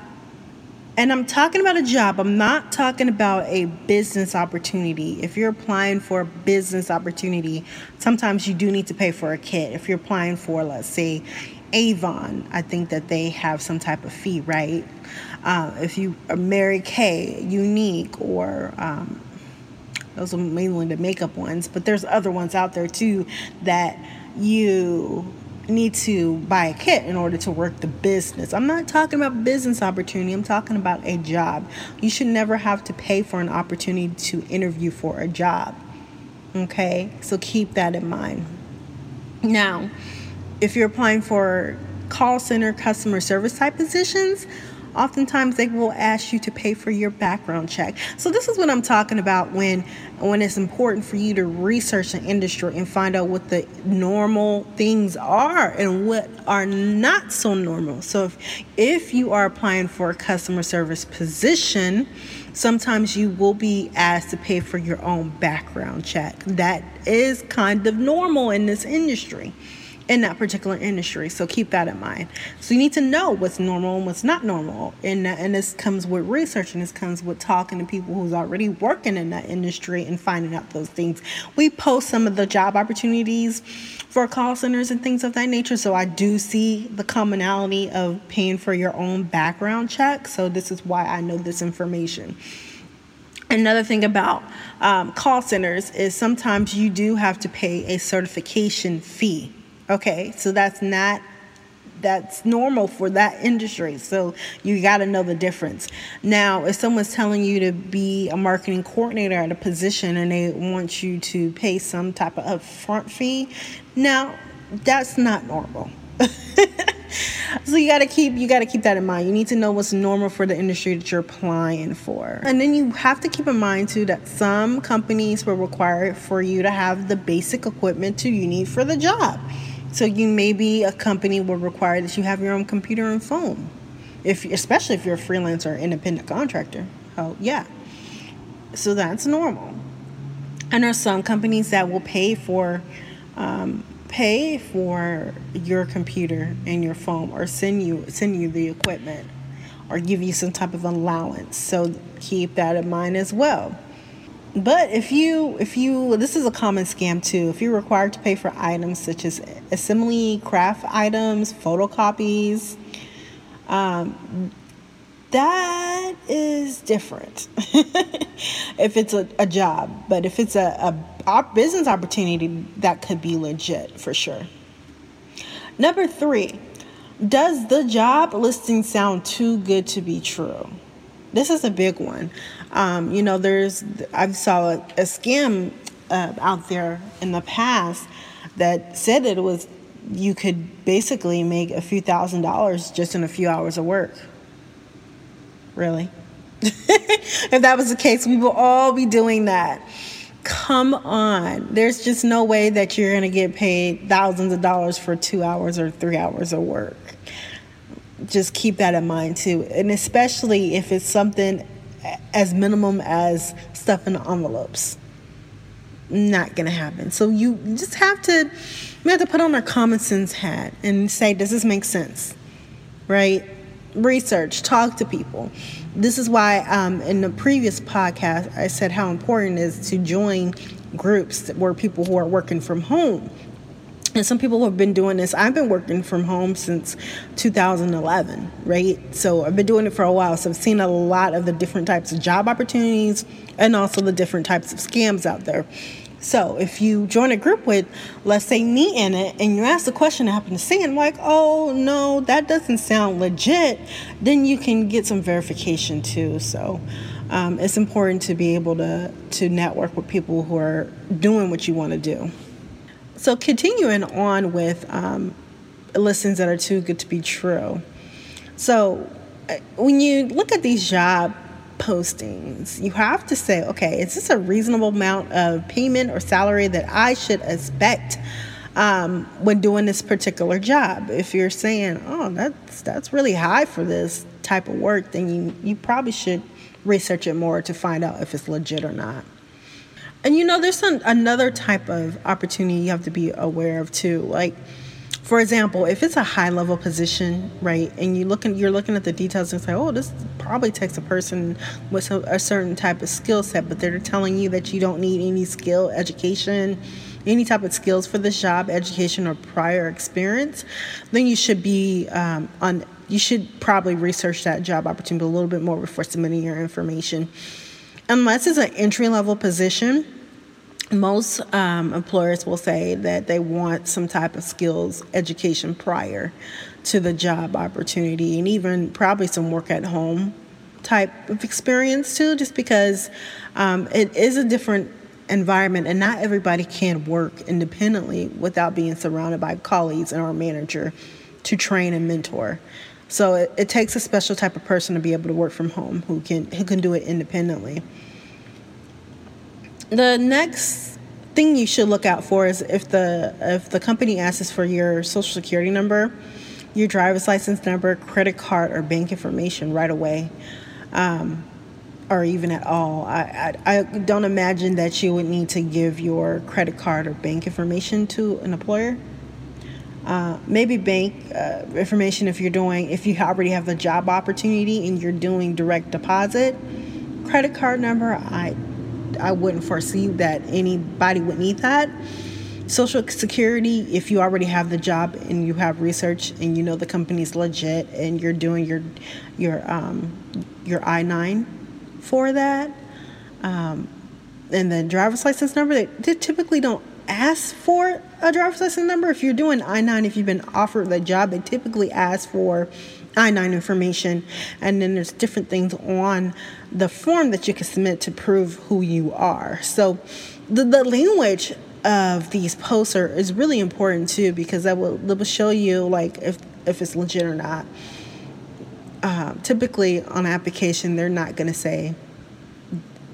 And 0.98 1.12
I'm 1.12 1.26
talking 1.26 1.62
about 1.62 1.78
a 1.78 1.84
job. 1.84 2.20
I'm 2.20 2.38
not 2.38 2.72
talking 2.72 3.08
about 3.08 3.46
a 3.46 3.66
business 3.66 4.34
opportunity. 4.34 5.22
If 5.22 5.38
you're 5.38 5.52
applying 5.52 6.00
for 6.00 6.22
a 6.22 6.26
business 6.26 6.90
opportunity, 6.90 7.64
sometimes 8.00 8.48
you 8.48 8.56
do 8.56 8.72
need 8.72 8.88
to 8.88 8.96
pay 8.96 9.12
for 9.12 9.32
a 9.32 9.38
kit. 9.38 9.74
If 9.74 9.88
you're 9.88 10.00
applying 10.00 10.38
for, 10.38 10.64
let's 10.64 10.88
say, 10.88 11.22
Avon, 11.74 12.48
I 12.52 12.62
think 12.62 12.90
that 12.90 13.08
they 13.08 13.30
have 13.30 13.62
some 13.62 13.80
type 13.80 14.06
of 14.06 14.14
fee, 14.14 14.42
right? 14.42 14.86
Uh, 15.44 15.72
if 15.78 15.98
you 15.98 16.16
are 16.30 16.36
Mary 16.36 16.80
Kay, 16.80 17.46
Younique, 17.48 18.20
or 18.22 18.74
um, 18.78 19.22
those 20.16 20.34
are 20.34 20.38
mainly 20.38 20.88
the 20.88 20.98
makeup 20.98 21.36
ones, 21.36 21.68
but 21.68 21.86
there's 21.86 22.04
other 22.06 22.32
ones 22.32 22.56
out 22.56 22.74
there 22.74 22.88
too 22.88 23.26
that 23.64 23.98
you 24.38 25.32
need 25.70 25.94
to 25.94 26.38
buy 26.38 26.68
a 26.68 26.74
kit 26.74 27.04
in 27.06 27.16
order 27.16 27.38
to 27.38 27.52
work 27.52 27.78
the 27.82 27.88
business. 27.88 28.54
I'm 28.54 28.68
not 28.68 28.88
talking 28.88 29.22
about 29.22 29.44
business 29.44 29.82
opportunity, 29.82 30.34
I'm 30.34 30.44
talking 30.44 30.76
about 30.76 31.06
a 31.06 31.18
job. 31.18 31.70
You 32.02 32.10
should 32.10 32.28
never 32.28 32.58
have 32.58 32.84
to 32.86 32.94
pay 32.94 33.22
for 33.22 33.42
an 33.42 33.50
opportunity 33.50 34.10
to 34.16 34.46
interview 34.50 34.92
for 34.92 35.20
a 35.20 35.28
job. 35.28 35.76
Okay? 36.56 37.12
So 37.22 37.38
keep 37.38 37.74
that 37.74 37.96
in 37.96 38.08
mind. 38.08 38.46
Now, 39.44 39.90
if 40.62 40.76
you're 40.76 40.88
applying 40.88 41.22
for 41.22 41.78
call 42.10 42.40
center 42.40 42.74
customer 42.74 43.20
service 43.20 43.58
type 43.58 43.76
positions, 43.76 44.48
oftentimes 44.96 45.56
they 45.56 45.68
will 45.68 45.92
ask 45.92 46.34
you 46.34 46.40
to 46.40 46.52
pay 46.52 46.74
for 46.74 46.90
your 46.90 47.12
background 47.12 47.70
check. 47.70 47.96
So 48.18 48.32
this 48.32 48.48
is 48.48 48.58
what 48.58 48.70
I'm 48.70 48.82
talking 48.82 49.20
about 49.20 49.52
when 49.52 49.82
when 50.20 50.42
it's 50.42 50.58
important 50.58 51.06
for 51.06 51.18
you 51.18 51.36
to 51.36 51.46
research 51.46 52.14
the 52.14 52.24
industry 52.24 52.76
and 52.76 52.88
find 52.88 53.16
out 53.16 53.28
what 53.28 53.50
the 53.50 53.68
normal 53.86 54.64
things 54.76 55.16
are 55.16 55.70
and 55.72 56.08
what 56.08 56.28
are 56.48 56.66
not 56.66 57.32
so 57.32 57.54
normal. 57.54 58.02
So 58.02 58.26
if 58.26 58.64
if 58.78 59.14
you 59.14 59.32
are 59.34 59.46
applying 59.46 59.88
for 59.88 60.10
a 60.10 60.16
customer 60.16 60.64
service 60.64 61.06
position, 61.06 62.08
sometimes 62.54 63.16
you 63.16 63.30
will 63.30 63.54
be 63.54 63.92
asked 63.96 64.32
to 64.32 64.38
pay 64.38 64.60
for 64.60 64.80
your 64.80 65.02
own 65.04 65.30
background 65.40 66.04
check. 66.04 66.40
That 66.46 66.84
is 67.06 67.44
kind 67.44 67.86
of 67.86 67.96
normal 67.96 68.50
in 68.50 68.66
this 68.66 68.86
industry 68.86 69.54
in 70.08 70.22
that 70.22 70.38
particular 70.38 70.78
industry. 70.78 71.30
So 71.30 71.46
keep 71.46 71.72
that 71.72 71.88
in 71.88 72.00
mind. 72.00 72.30
So 72.62 72.74
you 72.74 72.80
need 72.80 72.94
to 72.94 73.02
know 73.02 73.32
what's 73.32 73.60
normal 73.60 73.98
and 73.98 74.06
what's 74.06 74.24
not 74.24 74.44
normal. 74.44 74.94
And 75.04 75.26
that, 75.26 75.40
and 75.40 75.54
this 75.54 75.74
comes 75.74 76.08
with 76.08 76.28
research 76.28 76.74
and 76.74 76.82
this 76.82 76.92
comes 76.92 77.22
with 77.22 77.40
talking 77.40 77.80
to 77.80 77.86
people 77.86 78.14
who's 78.14 78.34
already 78.34 78.70
working 78.70 79.18
in 79.18 79.30
that 79.32 79.46
industry 79.46 80.06
and 80.06 80.20
finding 80.20 80.56
out 80.56 80.70
those 80.72 80.90
things. 80.90 81.22
We 81.56 81.70
post 81.70 82.10
some 82.10 82.26
of 82.28 82.36
the 82.36 82.46
job 82.46 82.76
opportunities 82.76 83.62
for 84.10 84.28
call 84.28 84.56
centers 84.56 84.92
and 84.92 85.04
things 85.04 85.24
of 85.24 85.34
that 85.34 85.50
nature. 85.50 85.78
So 85.78 85.94
I 85.94 86.06
do 86.06 86.40
see 86.40 86.88
the 86.88 87.04
commonality 87.04 87.90
of 87.90 88.20
paying 88.30 88.58
for 88.58 88.74
your 88.74 88.96
own 88.96 89.24
background 89.24 89.90
check. 89.90 90.28
So 90.28 90.48
this 90.50 90.72
is 90.72 90.86
why 90.86 91.06
I 91.06 91.22
know 91.22 91.38
this 91.38 91.62
information. 91.62 92.38
Another 93.50 93.84
thing 93.84 94.04
about 94.04 94.44
um, 94.82 95.14
call 95.14 95.42
centers 95.42 95.90
is 95.92 96.14
sometimes 96.14 96.74
you 96.74 96.90
do 96.90 97.16
have 97.16 97.40
to 97.40 97.50
pay 97.50 97.94
a 97.94 97.98
certification 97.98 99.00
fee. 99.00 99.54
Okay, 99.90 100.34
so 100.36 100.52
that's 100.52 100.82
not 100.82 101.22
that's 102.02 102.46
normal 102.46 102.88
for 102.88 103.10
that 103.10 103.44
industry. 103.44 103.98
So 103.98 104.36
you 104.64 104.82
got 104.82 104.98
to 104.98 105.06
know 105.06 105.24
the 105.24 105.36
difference. 105.36 105.88
Now, 106.24 106.66
if 106.66 106.76
someone's 106.76 107.14
telling 107.14 107.44
you 107.44 107.60
to 107.62 107.72
be 107.72 108.30
a 108.30 108.38
marketing 108.38 108.84
coordinator 108.84 109.36
at 109.36 109.52
a 109.52 109.56
position 109.56 110.18
and 110.18 110.32
they 110.32 110.52
want 110.52 111.02
you 111.02 111.20
to 111.20 111.52
pay 111.54 111.80
some 111.80 112.14
type 112.14 112.38
of 112.38 112.62
upfront 112.62 113.10
fee, 113.10 113.50
now 113.96 114.38
that's 114.72 115.18
not 115.18 115.46
normal. 115.46 115.90
so 117.64 117.76
you 117.76 117.88
got 117.88 118.00
to 118.00 118.08
keep 118.08 118.34
you 118.34 118.48
got 118.48 118.60
to 118.60 118.66
keep 118.66 118.84
that 118.84 118.98
in 118.98 119.06
mind. 119.06 119.28
You 119.28 119.34
need 119.34 119.48
to 119.48 119.56
know 119.56 119.72
what's 119.72 119.94
normal 119.94 120.30
for 120.30 120.46
the 120.46 120.58
industry 120.58 120.96
that 120.96 121.12
you're 121.12 121.22
applying 121.22 121.94
for. 121.94 122.42
And 122.44 122.60
then 122.60 122.74
you 122.74 122.92
have 122.92 123.22
to 123.22 123.30
keep 123.30 123.48
in 123.48 123.58
mind 123.58 123.90
too 123.90 124.06
that 124.06 124.28
some 124.28 124.82
companies 124.82 125.46
will 125.46 125.56
require 125.56 126.14
for 126.14 126.42
you 126.42 126.64
to 126.64 126.72
have 126.72 127.08
the 127.08 127.16
basic 127.16 127.66
equipment 127.66 128.18
to 128.20 128.30
you 128.30 128.48
need 128.48 128.68
for 128.68 128.84
the 128.84 128.98
job. 128.98 129.40
So 129.92 130.06
you 130.06 130.28
maybe 130.28 130.84
a 130.84 130.92
company 130.92 131.42
will 131.42 131.56
require 131.56 132.02
that 132.02 132.18
you 132.18 132.24
have 132.24 132.42
your 132.42 132.54
own 132.54 132.66
computer 132.66 133.10
and 133.10 133.24
phone, 133.24 133.70
if 134.24 134.46
especially 134.46 134.96
if 134.96 135.06
you're 135.06 135.16
a 135.16 135.20
freelancer 135.20 135.76
or 135.76 135.78
independent 135.78 136.28
contractor. 136.28 136.86
Oh 137.18 137.36
yeah, 137.40 137.66
so 138.74 138.94
that's 138.94 139.26
normal. 139.26 139.74
And 140.72 140.84
there 140.84 140.90
are 140.90 140.94
some 140.94 141.24
companies 141.24 141.72
that 141.72 141.90
will 141.90 142.02
pay 142.02 142.36
for 142.36 142.82
um, 143.38 143.84
pay 144.10 144.58
for 144.58 145.34
your 145.54 145.86
computer 145.86 146.56
and 146.66 146.84
your 146.84 146.96
phone, 146.96 147.32
or 147.32 147.48
send 147.48 147.82
you 147.82 148.06
send 148.10 148.40
you 148.40 148.50
the 148.50 148.68
equipment, 148.68 149.28
or 149.90 150.00
give 150.00 150.22
you 150.22 150.34
some 150.34 150.52
type 150.52 150.74
of 150.74 150.84
allowance. 150.84 151.58
So 151.58 151.94
keep 152.20 152.56
that 152.56 152.76
in 152.76 152.90
mind 152.90 153.18
as 153.18 153.34
well. 153.34 153.78
But 154.58 154.90
if 154.90 155.12
you, 155.12 155.56
if 155.60 155.78
you, 155.78 156.18
this 156.18 156.36
is 156.36 156.46
a 156.46 156.52
common 156.52 156.86
scam 156.86 157.24
too. 157.24 157.50
If 157.50 157.62
you're 157.62 157.76
required 157.76 158.14
to 158.14 158.20
pay 158.20 158.34
for 158.34 158.52
items 158.56 158.98
such 158.98 159.24
as 159.24 159.40
assembly, 159.72 160.42
craft 160.44 160.84
items, 160.90 161.54
photocopies, 161.54 162.76
um, 163.68 164.52
that 165.30 166.16
is 166.28 166.82
different 166.82 167.48
if 168.80 168.98
it's 168.98 169.14
a, 169.14 169.28
a 169.38 169.46
job. 169.46 169.92
But 170.10 170.26
if 170.26 170.40
it's 170.40 170.56
a, 170.56 170.96
a 171.28 171.44
business 171.54 171.88
opportunity, 171.88 172.48
that 172.78 173.04
could 173.04 173.22
be 173.22 173.38
legit 173.38 174.00
for 174.00 174.14
sure. 174.14 174.42
Number 175.78 176.08
three, 176.08 176.60
does 177.28 177.68
the 177.68 177.84
job 177.84 178.34
listing 178.34 178.82
sound 178.82 179.24
too 179.24 179.60
good 179.60 179.86
to 179.88 180.02
be 180.02 180.20
true? 180.20 180.68
This 181.34 181.52
is 181.52 181.64
a 181.64 181.70
big 181.70 182.00
one. 182.00 182.32
Um, 182.72 183.12
you 183.14 183.24
know, 183.24 183.38
there's 183.38 183.84
I 184.14 184.32
saw 184.32 184.70
a, 184.70 184.78
a 184.98 185.04
scam 185.04 185.72
uh, 186.10 186.34
out 186.40 186.70
there 186.70 187.02
in 187.22 187.32
the 187.32 187.42
past 187.42 188.08
that 188.58 188.98
said 188.98 189.24
that 189.24 189.38
it 189.38 189.42
was 189.42 189.68
you 190.12 190.34
could 190.34 190.86
basically 190.86 191.44
make 191.44 191.72
a 191.72 191.82
few 191.82 192.02
thousand 192.02 192.42
dollars 192.42 192.92
just 192.92 193.16
in 193.16 193.24
a 193.24 193.28
few 193.28 193.50
hours 193.50 193.78
of 193.78 193.86
work. 193.86 194.14
Really? 195.76 196.10
if 196.62 197.62
that 197.62 197.78
was 197.78 197.90
the 197.90 197.96
case, 197.96 198.26
we 198.26 198.38
will 198.38 198.52
all 198.52 198.94
be 198.94 199.06
doing 199.06 199.46
that. 199.46 199.82
Come 200.44 200.94
on. 200.94 201.68
There's 201.72 202.04
just 202.04 202.24
no 202.24 202.46
way 202.46 202.70
that 202.70 202.98
you're 202.98 203.12
going 203.12 203.24
to 203.24 203.30
get 203.30 203.54
paid 203.54 204.08
thousands 204.08 204.54
of 204.54 204.62
dollars 204.62 204.98
for 204.98 205.16
two 205.16 205.44
hours 205.44 205.78
or 205.78 205.92
three 205.92 206.16
hours 206.16 206.54
of 206.54 206.62
work. 206.62 206.96
Just 208.26 208.54
keep 208.54 208.78
that 208.78 208.94
in 208.94 209.06
mind 209.06 209.38
too. 209.38 209.68
And 209.70 209.92
especially 209.92 210.76
if 210.76 210.92
it's 210.92 211.06
something 211.06 211.68
as 212.34 212.54
minimum 212.54 213.02
as 213.02 213.54
stuff 213.74 214.08
in 214.08 214.16
envelopes. 214.16 214.98
Not 216.10 216.56
to 216.68 216.72
happen. 216.72 217.12
So 217.12 217.30
you 217.30 217.56
just 217.76 217.96
have 217.96 218.22
to, 218.24 218.50
we 219.04 219.12
have 219.12 219.20
to 219.20 219.28
put 219.28 219.42
on 219.42 219.54
our 219.54 219.62
common 219.62 220.00
sense 220.00 220.32
hat 220.32 220.74
and 220.84 221.12
say, 221.12 221.34
does 221.34 221.52
this 221.52 221.66
make 221.66 221.84
sense? 221.84 222.34
Right? 223.08 223.44
research, 223.98 224.62
talk 224.62 224.98
to 224.98 225.06
people. 225.06 225.52
This 225.96 226.18
is 226.18 226.30
why 226.30 226.60
um, 226.60 227.02
in 227.02 227.22
the 227.22 227.30
previous 227.30 227.80
podcast 227.80 228.56
I 228.58 228.68
said 228.68 228.92
how 228.92 229.10
important 229.10 229.60
it 229.60 229.64
is 229.64 229.90
to 229.90 229.98
join 229.98 230.54
groups 230.96 231.50
where 231.50 231.74
people 231.74 232.06
who 232.06 232.18
are 232.18 232.28
working 232.28 232.62
from 232.62 232.82
home. 232.82 233.30
And 234.18 234.26
some 234.26 234.40
people 234.40 234.64
have 234.64 234.76
been 234.76 234.94
doing 234.94 235.18
this. 235.18 235.36
I've 235.36 235.54
been 235.54 235.70
working 235.70 236.02
from 236.02 236.24
home 236.24 236.56
since 236.56 236.98
2011, 237.36 238.52
right? 238.66 239.16
So 239.16 239.46
I've 239.46 239.56
been 239.56 239.68
doing 239.68 239.86
it 239.86 239.94
for 239.94 240.04
a 240.04 240.12
while. 240.12 240.36
So 240.38 240.50
I've 240.50 240.56
seen 240.56 240.80
a 240.80 240.88
lot 240.88 241.36
of 241.36 241.46
the 241.46 241.52
different 241.52 241.86
types 241.86 242.12
of 242.12 242.20
job 242.20 242.48
opportunities 242.48 243.26
and 243.60 243.76
also 243.76 244.02
the 244.02 244.12
different 244.12 244.48
types 244.48 244.74
of 244.74 244.80
scams 244.80 245.28
out 245.28 245.42
there. 245.42 245.68
So 246.20 246.58
if 246.58 246.82
you 246.82 247.06
join 247.06 247.30
a 247.30 247.38
group 247.38 247.68
with, 247.68 247.86
let's 248.26 248.44
say, 248.44 248.64
me 248.64 248.98
in 248.98 249.14
it, 249.14 249.36
and 249.40 249.56
you 249.56 249.64
ask 249.64 249.86
the 249.86 249.92
question 249.92 250.28
I 250.28 250.32
happen 250.32 250.50
to 250.50 250.58
see, 250.58 250.84
and 250.84 250.96
like, 250.96 251.16
oh 251.20 251.72
no, 251.74 252.22
that 252.22 252.48
doesn't 252.48 252.80
sound 252.80 253.20
legit, 253.20 253.80
then 254.20 254.46
you 254.46 254.58
can 254.58 254.90
get 254.90 255.06
some 255.06 255.22
verification 255.22 256.02
too. 256.02 256.40
So 256.40 256.82
um, 257.30 257.60
it's 257.60 257.78
important 257.78 258.24
to 258.24 258.34
be 258.34 258.56
able 258.56 258.76
to 258.78 259.14
to 259.32 259.48
network 259.48 259.96
with 259.96 260.08
people 260.08 260.42
who 260.42 260.58
are 260.58 260.86
doing 261.20 261.52
what 261.52 261.68
you 261.68 261.76
want 261.76 261.94
to 261.94 262.00
do. 262.00 262.32
So 263.18 263.36
continuing 263.36 264.04
on 264.04 264.54
with 264.54 264.86
um, 264.94 265.34
listings 265.96 266.38
that 266.38 266.48
are 266.48 266.56
too 266.56 266.82
good 266.82 267.00
to 267.00 267.08
be 267.08 267.20
true. 267.20 267.82
So 268.58 269.10
uh, 269.50 269.56
when 269.76 270.00
you 270.00 270.28
look 270.28 270.52
at 270.52 270.62
these 270.62 270.88
job 270.88 271.36
postings, 271.80 272.82
you 272.82 272.92
have 272.92 273.26
to 273.28 273.36
say, 273.36 273.64
okay, 273.66 274.00
is 274.00 274.14
this 274.14 274.30
a 274.30 274.38
reasonable 274.38 274.90
amount 274.90 275.32
of 275.32 275.68
payment 275.68 276.12
or 276.12 276.20
salary 276.20 276.68
that 276.68 276.88
I 276.90 277.16
should 277.16 277.42
expect 277.42 278.20
um, 278.76 279.26
when 279.44 279.62
doing 279.62 279.86
this 279.86 280.04
particular 280.04 280.60
job? 280.60 281.10
If 281.10 281.34
you're 281.34 281.50
saying, 281.50 282.04
oh, 282.06 282.30
that's 282.30 282.84
that's 282.84 283.12
really 283.14 283.34
high 283.34 283.66
for 283.66 283.84
this 283.84 284.28
type 284.44 284.68
of 284.68 284.76
work, 284.76 285.12
then 285.12 285.34
you 285.34 285.56
you 285.64 285.76
probably 285.76 286.12
should 286.12 286.44
research 286.86 287.26
it 287.26 287.34
more 287.34 287.64
to 287.64 287.74
find 287.74 288.04
out 288.04 288.22
if 288.22 288.36
it's 288.36 288.48
legit 288.48 288.86
or 288.86 288.92
not. 288.92 289.26
And 290.28 290.36
you 290.36 290.44
know, 290.44 290.60
there's 290.60 290.84
another 290.84 291.50
type 291.50 291.88
of 291.88 292.20
opportunity 292.26 292.82
you 292.82 292.90
have 292.90 293.06
to 293.06 293.10
be 293.10 293.32
aware 293.32 293.80
of 293.80 293.94
too, 293.94 294.24
like 294.24 294.54
for 295.24 295.40
example, 295.40 295.86
if 295.86 296.04
it's 296.04 296.18
a 296.18 296.24
high 296.24 296.50
level 296.50 296.76
position, 296.76 297.50
right, 297.62 297.94
and 297.98 298.18
you 298.18 298.26
looking 298.26 298.56
you're 298.56 298.70
looking 298.70 298.98
at 298.98 299.06
the 299.06 299.14
details 299.14 299.54
and 299.54 299.62
say, 299.62 299.74
oh, 299.74 299.92
this 299.92 300.12
probably 300.38 300.70
takes 300.70 300.98
a 300.98 301.02
person 301.02 301.58
with 301.92 302.12
a, 302.12 302.20
a 302.24 302.40
certain 302.40 302.76
type 302.76 303.02
of 303.02 303.08
skill 303.08 303.42
set, 303.42 303.70
but 303.70 303.80
they're 303.80 304.00
telling 304.00 304.38
you 304.38 304.50
that 304.50 304.74
you 304.74 304.82
don't 304.82 305.00
need 305.00 305.26
any 305.26 305.46
skill, 305.46 305.92
education, 305.92 306.78
any 307.26 307.46
type 307.46 307.64
of 307.64 307.72
skills 307.72 308.06
for 308.06 308.18
this 308.18 308.42
job, 308.42 308.70
education 308.70 309.28
or 309.28 309.36
prior 309.36 309.88
experience, 309.88 310.66
then 311.14 311.26
you 311.26 311.38
should 311.38 311.64
be 311.64 312.10
um, 312.10 312.50
on. 312.60 312.84
You 313.08 313.18
should 313.18 313.48
probably 313.62 313.96
research 313.96 314.44
that 314.44 314.62
job 314.62 314.88
opportunity 314.88 315.24
a 315.24 315.30
little 315.30 315.48
bit 315.48 315.62
more 315.62 315.78
before 315.78 316.04
submitting 316.04 316.44
your 316.44 316.60
information. 316.60 317.30
Unless 318.10 318.48
it's 318.48 318.58
an 318.58 318.74
entry 318.76 319.08
level 319.08 319.38
position, 319.38 320.06
most 320.92 321.42
um, 321.54 321.94
employers 321.94 322.46
will 322.46 322.58
say 322.58 322.96
that 322.96 323.28
they 323.28 323.40
want 323.40 323.88
some 323.88 324.08
type 324.08 324.36
of 324.36 324.44
skills 324.44 325.04
education 325.14 325.76
prior 325.76 326.32
to 326.86 327.00
the 327.00 327.14
job 327.14 327.56
opportunity 327.56 328.40
and 328.40 328.48
even 328.48 328.90
probably 328.92 329.28
some 329.28 329.52
work 329.52 329.70
at 329.70 329.84
home 329.84 330.34
type 330.84 331.30
of 331.30 331.44
experience 331.44 332.18
too 332.18 332.36
just 332.36 332.56
because 332.56 333.10
um, 333.56 333.88
it 333.94 334.16
is 334.16 334.38
a 334.38 334.44
different 334.44 334.90
environment 335.30 335.88
and 335.88 336.00
not 336.00 336.20
everybody 336.20 336.64
can 336.64 337.04
work 337.06 337.42
independently 337.42 338.28
without 338.30 338.74
being 338.74 338.96
surrounded 338.96 339.42
by 339.42 339.56
colleagues 339.56 340.14
and 340.14 340.22
our 340.22 340.34
manager 340.34 340.94
to 341.44 341.58
train 341.58 341.94
and 341.94 342.08
mentor. 342.08 342.60
So 343.10 343.36
it, 343.36 343.52
it 343.58 343.70
takes 343.70 343.96
a 343.96 344.00
special 344.00 344.36
type 344.36 344.56
of 344.56 344.64
person 344.66 344.96
to 344.96 345.02
be 345.02 345.14
able 345.14 345.28
to 345.28 345.34
work 345.34 345.52
from 345.52 345.70
home 345.70 346.04
who 346.04 346.22
can 346.22 346.50
who 346.52 346.64
can 346.64 346.80
do 346.80 346.94
it 346.94 347.04
independently 347.04 347.82
the 349.90 350.18
next 350.18 350.98
thing 351.34 351.56
you 351.56 351.68
should 351.68 351.88
look 351.88 352.06
out 352.06 352.24
for 352.24 352.46
is 352.46 352.62
if 352.62 352.90
the 352.90 353.34
if 353.40 353.70
the 353.70 353.80
company 353.80 354.20
asks 354.20 354.52
for 354.52 354.66
your 354.66 355.04
social 355.04 355.34
security 355.34 355.70
number, 355.70 356.12
your 356.74 356.88
driver's 356.88 357.28
license 357.28 357.66
number, 357.66 357.96
credit 357.96 358.38
card, 358.38 358.72
or 358.72 358.82
bank 358.82 359.12
information 359.12 359.74
right 359.74 359.90
away, 359.90 360.30
um, 360.92 361.44
or 362.10 362.24
even 362.24 362.52
at 362.52 362.66
all. 362.66 363.06
I, 363.06 363.56
I, 363.66 363.78
I 363.78 363.84
don't 363.84 364.26
imagine 364.26 364.76
that 364.76 365.02
you 365.04 365.14
would 365.14 365.26
need 365.26 365.50
to 365.50 365.62
give 365.62 366.00
your 366.00 366.42
credit 366.48 366.78
card 366.78 367.08
or 367.08 367.14
bank 367.14 367.48
information 367.48 368.08
to 368.08 368.40
an 368.40 368.54
employer. 368.54 368.98
Uh, 370.06 370.38
maybe 370.48 370.78
bank 370.78 371.14
uh, 371.36 371.64
information 371.76 372.30
if 372.30 372.40
you're 372.40 372.50
doing 372.50 372.90
if 372.90 373.06
you 373.06 373.18
already 373.18 373.50
have 373.50 373.68
a 373.68 373.76
job 373.76 374.08
opportunity 374.08 374.88
and 374.88 375.02
you're 375.02 375.12
doing 375.12 375.54
direct 375.54 375.92
deposit. 375.92 376.56
Credit 377.26 377.54
card 377.54 377.82
number, 377.82 378.14
I 378.14 378.56
I 379.20 379.32
wouldn't 379.32 379.64
foresee 379.64 380.08
that 380.08 380.42
anybody 380.48 381.22
would 381.22 381.40
need 381.40 381.60
that. 381.60 381.90
Social 382.68 383.08
Security, 383.08 383.96
if 383.96 384.12
you 384.12 384.20
already 384.20 384.46
have 384.46 384.70
the 384.70 384.78
job 384.78 385.16
and 385.30 385.48
you 385.48 385.54
have 385.54 385.80
research 385.80 386.32
and 386.32 386.58
you 386.58 386.64
know 386.64 386.76
the 386.76 386.86
company's 386.86 387.36
legit 387.36 387.88
and 387.94 388.22
you're 388.22 388.34
doing 388.34 388.66
your 388.66 388.82
your 389.38 389.64
um, 389.72 390.12
your 390.66 390.84
I 390.84 391.02
nine 391.02 391.46
for 392.02 392.34
that, 392.34 392.72
um, 393.44 393.88
and 394.52 394.72
the 394.72 394.84
driver's 394.84 395.24
license 395.24 395.56
number, 395.56 395.74
they, 395.74 395.86
they 395.86 396.16
typically 396.16 396.60
don't 396.60 396.84
ask 397.08 397.56
for 397.56 398.02
a 398.22 398.32
driver's 398.32 398.62
license 398.62 398.88
number. 398.88 399.10
If 399.10 399.24
you're 399.24 399.34
doing 399.34 399.62
I 399.62 399.82
9, 399.82 400.06
if 400.06 400.18
you've 400.18 400.26
been 400.26 400.44
offered 400.54 400.90
the 400.90 401.00
job, 401.00 401.32
they 401.32 401.40
typically 401.40 401.92
ask 401.92 402.30
for 402.30 402.68
I 403.18 403.32
9 403.32 403.54
information. 403.54 404.26
And 404.62 404.82
then 404.82 404.96
there's 404.96 405.12
different 405.12 405.50
things 405.50 405.74
on 405.74 406.34
the 406.72 406.88
form 406.88 407.32
that 407.32 407.48
you 407.48 407.54
can 407.54 407.66
submit 407.66 408.00
to 408.02 408.12
prove 408.12 408.56
who 408.68 408.82
you 408.82 409.14
are. 409.14 409.62
So 409.62 409.98
the, 410.50 410.64
the 410.64 410.84
language 410.84 411.54
of 411.84 412.32
these 412.32 412.56
posts 412.56 412.96
are, 412.96 413.08
is 413.08 413.34
really 413.34 413.60
important 413.60 414.10
too 414.10 414.34
because 414.34 414.64
that 414.64 414.78
will, 414.78 414.98
that 414.98 415.16
will 415.16 415.26
show 415.26 415.50
you 415.50 415.88
like 415.88 416.18
if, 416.20 416.38
if 416.66 416.82
it's 416.82 416.96
legit 416.96 417.24
or 417.24 417.36
not. 417.36 417.66
Uh, 419.04 419.34
typically 419.44 420.04
on 420.04 420.26
application, 420.26 420.96
they're 420.96 421.10
not 421.10 421.36
going 421.36 421.48
to 421.48 421.54
say 421.54 421.96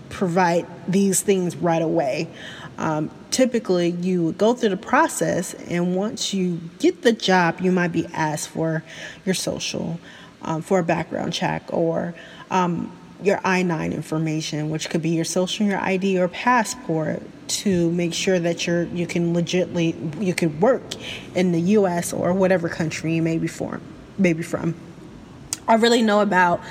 provide 0.10 0.65
these 0.88 1.22
things 1.22 1.55
right 1.55 1.81
away. 1.81 2.29
Um, 2.77 3.10
typically, 3.33 3.89
you 3.89 4.31
go 4.33 4.53
through 4.53 4.69
the 4.69 4.77
process, 4.77 5.55
and 5.67 5.95
once 5.95 6.33
you 6.33 6.61
get 6.79 7.01
the 7.01 7.11
job, 7.11 7.59
you 7.59 7.71
might 7.71 7.91
be 7.91 8.05
asked 8.13 8.49
for 8.49 8.83
your 9.25 9.35
social, 9.35 9.99
um, 10.43 10.61
for 10.61 10.79
a 10.79 10.83
background 10.83 11.33
check, 11.33 11.63
or 11.69 12.13
um, 12.51 12.95
your 13.21 13.41
I 13.43 13.63
9 13.63 13.91
information, 13.91 14.69
which 14.69 14.89
could 14.89 15.01
be 15.01 15.09
your 15.09 15.25
social, 15.25 15.65
your 15.65 15.79
ID, 15.79 16.19
or 16.19 16.27
passport 16.27 17.23
to 17.47 17.91
make 17.91 18.13
sure 18.13 18.39
that 18.39 18.65
you're 18.65 18.83
you 18.83 19.05
can 19.05 19.33
legitly 19.35 19.93
you 20.23 20.33
can 20.33 20.59
work 20.61 20.81
in 21.35 21.51
the 21.51 21.59
US 21.77 22.13
or 22.13 22.31
whatever 22.31 22.69
country 22.69 23.15
you 23.15 23.21
may 23.21 23.37
be 23.37 23.47
from 23.47 23.81
Maybe 24.17 24.43
from. 24.43 24.75
I 25.67 25.75
really 25.75 26.01
know 26.01 26.21
about 26.21 26.61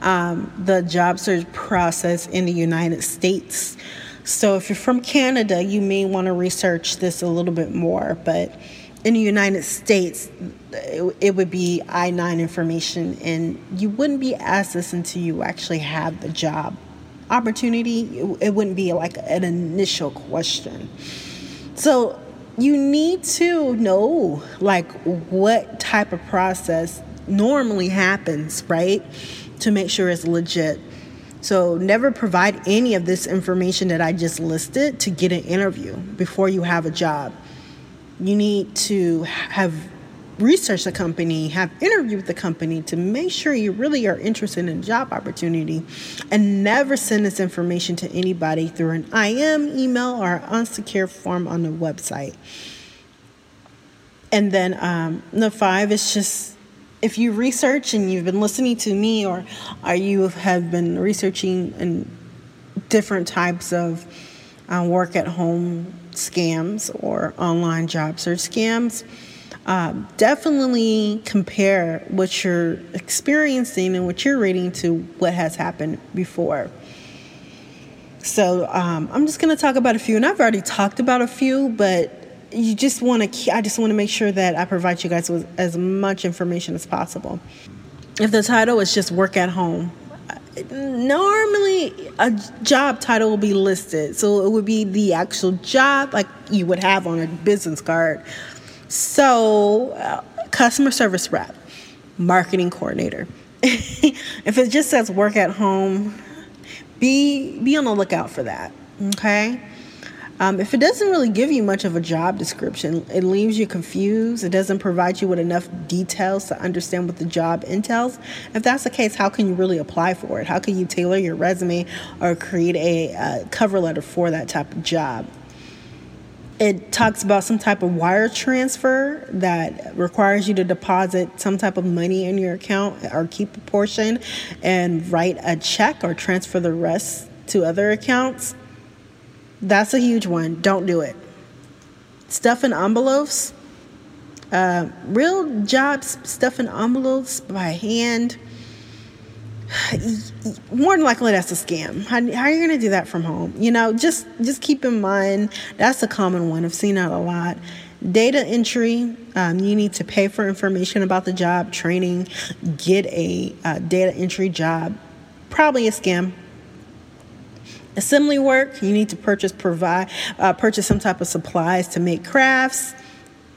um, 0.00 0.52
the 0.56 0.82
job 0.82 1.18
search 1.18 1.50
process 1.52 2.26
in 2.28 2.44
the 2.44 2.52
United 2.52 3.02
States. 3.02 3.76
So 4.24 4.56
if 4.56 4.68
you're 4.68 4.76
from 4.76 5.00
Canada, 5.00 5.62
you 5.62 5.80
may 5.80 6.04
want 6.04 6.26
to 6.26 6.32
research 6.32 6.98
this 6.98 7.22
a 7.22 7.26
little 7.26 7.52
bit 7.52 7.74
more. 7.74 8.16
But 8.24 8.54
in 9.04 9.14
the 9.14 9.20
United 9.20 9.64
States, 9.64 10.30
it, 10.72 11.34
would 11.34 11.50
be 11.50 11.82
I 11.88 12.10
9 12.10 12.38
information, 12.38 13.18
and 13.22 13.58
you 13.76 13.90
wouldn't 13.90 14.20
be 14.20 14.34
asked 14.36 14.74
this 14.74 14.92
until 14.92 15.22
you 15.22 15.42
actually 15.42 15.80
have 15.80 16.20
the 16.20 16.28
job 16.28 16.76
opportunity. 17.30 18.20
It, 18.20 18.38
it 18.40 18.54
wouldn't 18.54 18.76
be 18.76 18.92
like 18.92 19.16
an 19.18 19.42
initial 19.42 20.12
question. 20.12 20.88
So 21.74 22.20
you 22.58 22.76
need 22.76 23.24
to 23.24 23.74
know 23.76 24.42
like 24.60 24.90
what 25.02 25.80
type 25.80 26.12
of 26.12 26.24
process 26.26 27.02
normally 27.26 27.88
happens, 27.88 28.62
right? 28.68 29.02
To 29.60 29.70
make 29.70 29.90
sure 29.90 30.10
it's 30.10 30.26
legit. 30.26 30.78
So 31.42 31.76
never 31.76 32.12
provide 32.12 32.68
any 32.68 32.94
of 32.94 33.04
this 33.04 33.26
information 33.26 33.88
that 33.88 34.00
I 34.00 34.12
just 34.12 34.38
listed 34.38 35.00
to 35.00 35.10
get 35.10 35.32
an 35.32 35.42
interview 35.42 35.96
before 35.96 36.48
you 36.48 36.62
have 36.62 36.86
a 36.86 36.90
job. 36.90 37.32
you 38.20 38.36
need 38.36 38.76
to 38.76 39.24
have 39.24 39.74
researched 40.38 40.84
the 40.84 40.92
company, 40.92 41.48
have 41.48 41.70
interviewed 41.80 42.26
the 42.26 42.34
company 42.34 42.80
to 42.82 42.96
make 42.96 43.32
sure 43.32 43.52
you 43.52 43.72
really 43.72 44.06
are 44.06 44.18
interested 44.18 44.68
in 44.68 44.82
job 44.82 45.12
opportunity, 45.12 45.84
and 46.30 46.62
never 46.62 46.96
send 46.96 47.26
this 47.26 47.40
information 47.40 47.96
to 47.96 48.10
anybody 48.12 48.68
through 48.68 48.90
an 48.90 49.04
IM 49.12 49.76
email 49.76 50.22
or 50.22 50.40
unsecure 50.46 51.10
form 51.10 51.48
on 51.48 51.64
the 51.64 51.68
website. 51.68 52.36
And 54.30 54.52
then 54.52 54.76
um, 54.80 55.22
the 55.32 55.50
five 55.50 55.90
is 55.90 56.14
just 56.14 56.56
if 57.02 57.18
you 57.18 57.32
research 57.32 57.94
and 57.94 58.10
you've 58.10 58.24
been 58.24 58.40
listening 58.40 58.76
to 58.76 58.94
me 58.94 59.26
or, 59.26 59.44
or 59.84 59.94
you 59.94 60.28
have 60.28 60.70
been 60.70 60.98
researching 60.98 61.74
in 61.78 62.08
different 62.88 63.26
types 63.26 63.72
of 63.72 64.06
uh, 64.68 64.86
work 64.88 65.16
at 65.16 65.26
home 65.26 65.92
scams 66.12 66.90
or 67.02 67.34
online 67.36 67.88
job 67.88 68.20
search 68.20 68.38
scams, 68.38 69.04
uh, 69.66 69.92
definitely 70.16 71.20
compare 71.24 72.04
what 72.08 72.44
you're 72.44 72.74
experiencing 72.94 73.96
and 73.96 74.06
what 74.06 74.24
you're 74.24 74.38
reading 74.38 74.70
to 74.70 74.98
what 75.18 75.34
has 75.34 75.56
happened 75.56 75.98
before. 76.14 76.70
So 78.18 78.68
um, 78.70 79.08
I'm 79.12 79.26
just 79.26 79.40
going 79.40 79.54
to 79.54 79.60
talk 79.60 79.74
about 79.74 79.96
a 79.96 79.98
few, 79.98 80.14
and 80.14 80.24
I've 80.24 80.38
already 80.38 80.62
talked 80.62 81.00
about 81.00 81.22
a 81.22 81.26
few, 81.26 81.70
but 81.70 82.21
you 82.54 82.74
just 82.74 83.02
want 83.02 83.32
to 83.32 83.50
i 83.52 83.60
just 83.60 83.78
want 83.78 83.90
to 83.90 83.94
make 83.94 84.10
sure 84.10 84.30
that 84.30 84.56
i 84.56 84.64
provide 84.64 85.02
you 85.02 85.10
guys 85.10 85.30
with 85.30 85.46
as 85.58 85.76
much 85.76 86.24
information 86.24 86.74
as 86.74 86.86
possible. 86.86 87.40
If 88.20 88.30
the 88.30 88.42
title 88.42 88.78
is 88.80 88.92
just 88.92 89.10
work 89.10 89.36
at 89.36 89.48
home 89.48 89.90
normally 90.70 92.12
a 92.18 92.30
job 92.62 93.00
title 93.00 93.30
will 93.30 93.36
be 93.36 93.54
listed. 93.54 94.16
So 94.16 94.44
it 94.44 94.50
would 94.50 94.64
be 94.64 94.84
the 94.84 95.14
actual 95.14 95.52
job 95.52 96.12
like 96.12 96.26
you 96.50 96.66
would 96.66 96.80
have 96.80 97.06
on 97.06 97.20
a 97.20 97.26
business 97.26 97.80
card. 97.80 98.22
So 98.88 99.92
uh, 99.92 100.22
customer 100.50 100.90
service 100.90 101.32
rep 101.32 101.54
marketing 102.18 102.70
coordinator. 102.70 103.26
If 104.44 104.58
it 104.58 104.70
just 104.70 104.90
says 104.90 105.10
work 105.10 105.36
at 105.36 105.50
home 105.50 106.20
be 106.98 107.58
be 107.60 107.76
on 107.76 107.84
the 107.84 107.94
lookout 107.94 108.30
for 108.30 108.42
that 108.42 108.72
okay 109.14 109.60
um, 110.42 110.58
if 110.58 110.74
it 110.74 110.80
doesn't 110.80 111.08
really 111.08 111.28
give 111.28 111.52
you 111.52 111.62
much 111.62 111.84
of 111.84 111.94
a 111.94 112.00
job 112.00 112.36
description, 112.36 113.06
it 113.14 113.22
leaves 113.22 113.56
you 113.56 113.64
confused. 113.64 114.42
It 114.42 114.48
doesn't 114.48 114.80
provide 114.80 115.22
you 115.22 115.28
with 115.28 115.38
enough 115.38 115.68
details 115.86 116.46
to 116.46 116.60
understand 116.60 117.06
what 117.06 117.18
the 117.18 117.24
job 117.24 117.62
entails. 117.68 118.18
If 118.52 118.64
that's 118.64 118.82
the 118.82 118.90
case, 118.90 119.14
how 119.14 119.28
can 119.28 119.46
you 119.46 119.54
really 119.54 119.78
apply 119.78 120.14
for 120.14 120.40
it? 120.40 120.48
How 120.48 120.58
can 120.58 120.76
you 120.76 120.84
tailor 120.84 121.16
your 121.16 121.36
resume 121.36 121.86
or 122.20 122.34
create 122.34 122.74
a 122.74 123.14
uh, 123.14 123.44
cover 123.52 123.78
letter 123.78 124.02
for 124.02 124.32
that 124.32 124.48
type 124.48 124.72
of 124.72 124.82
job? 124.82 125.28
It 126.58 126.90
talks 126.90 127.22
about 127.22 127.44
some 127.44 127.60
type 127.60 127.84
of 127.84 127.94
wire 127.94 128.28
transfer 128.28 129.28
that 129.30 129.96
requires 129.96 130.48
you 130.48 130.54
to 130.54 130.64
deposit 130.64 131.40
some 131.40 131.56
type 131.56 131.76
of 131.76 131.84
money 131.84 132.24
in 132.24 132.36
your 132.36 132.54
account 132.54 133.04
or 133.14 133.28
keep 133.30 133.56
a 133.56 133.60
portion 133.60 134.18
and 134.60 135.08
write 135.08 135.38
a 135.44 135.54
check 135.54 136.02
or 136.02 136.14
transfer 136.14 136.58
the 136.58 136.72
rest 136.72 137.28
to 137.46 137.64
other 137.64 137.92
accounts. 137.92 138.56
That's 139.62 139.94
a 139.94 140.00
huge 140.00 140.26
one. 140.26 140.60
Don't 140.60 140.86
do 140.86 141.00
it. 141.00 141.14
Stuff 142.28 142.64
in 142.64 142.72
envelopes. 142.72 143.54
Uh, 144.50 144.88
real 145.06 145.62
jobs, 145.64 146.18
stuff 146.24 146.58
in 146.60 146.68
envelopes 146.68 147.40
by 147.40 147.70
hand. 147.70 148.36
More 150.72 150.96
than 150.96 151.04
likely, 151.04 151.32
that's 151.32 151.52
a 151.52 151.54
scam. 151.54 152.04
How, 152.04 152.20
how 152.32 152.42
are 152.42 152.50
you 152.50 152.66
going 152.66 152.78
to 152.78 152.84
do 152.84 152.90
that 152.90 153.06
from 153.08 153.22
home? 153.22 153.54
You 153.56 153.70
know, 153.70 153.92
just 153.92 154.26
just 154.42 154.60
keep 154.60 154.84
in 154.84 155.00
mind 155.00 155.50
that's 155.78 156.02
a 156.02 156.08
common 156.08 156.50
one. 156.50 156.64
I've 156.64 156.74
seen 156.74 156.96
that 156.96 157.10
a 157.10 157.18
lot. 157.18 157.56
Data 158.10 158.44
entry. 158.44 159.16
Um, 159.36 159.60
you 159.60 159.76
need 159.76 159.94
to 159.94 160.04
pay 160.04 160.28
for 160.28 160.46
information 160.48 161.02
about 161.02 161.24
the 161.24 161.32
job, 161.32 161.72
training, 161.72 162.28
get 162.76 163.06
a 163.06 163.54
uh, 163.64 163.78
data 163.78 164.12
entry 164.14 164.48
job. 164.48 164.98
Probably 165.48 165.86
a 165.86 165.92
scam 165.92 166.32
assembly 167.96 168.38
work. 168.38 168.82
You 168.82 168.92
need 168.92 169.08
to 169.10 169.16
purchase 169.16 169.52
provide 169.52 170.10
uh, 170.38 170.52
purchase 170.52 170.86
some 170.86 170.98
type 170.98 171.20
of 171.20 171.26
supplies 171.26 171.88
to 171.88 172.00
make 172.00 172.24
crafts. 172.24 172.94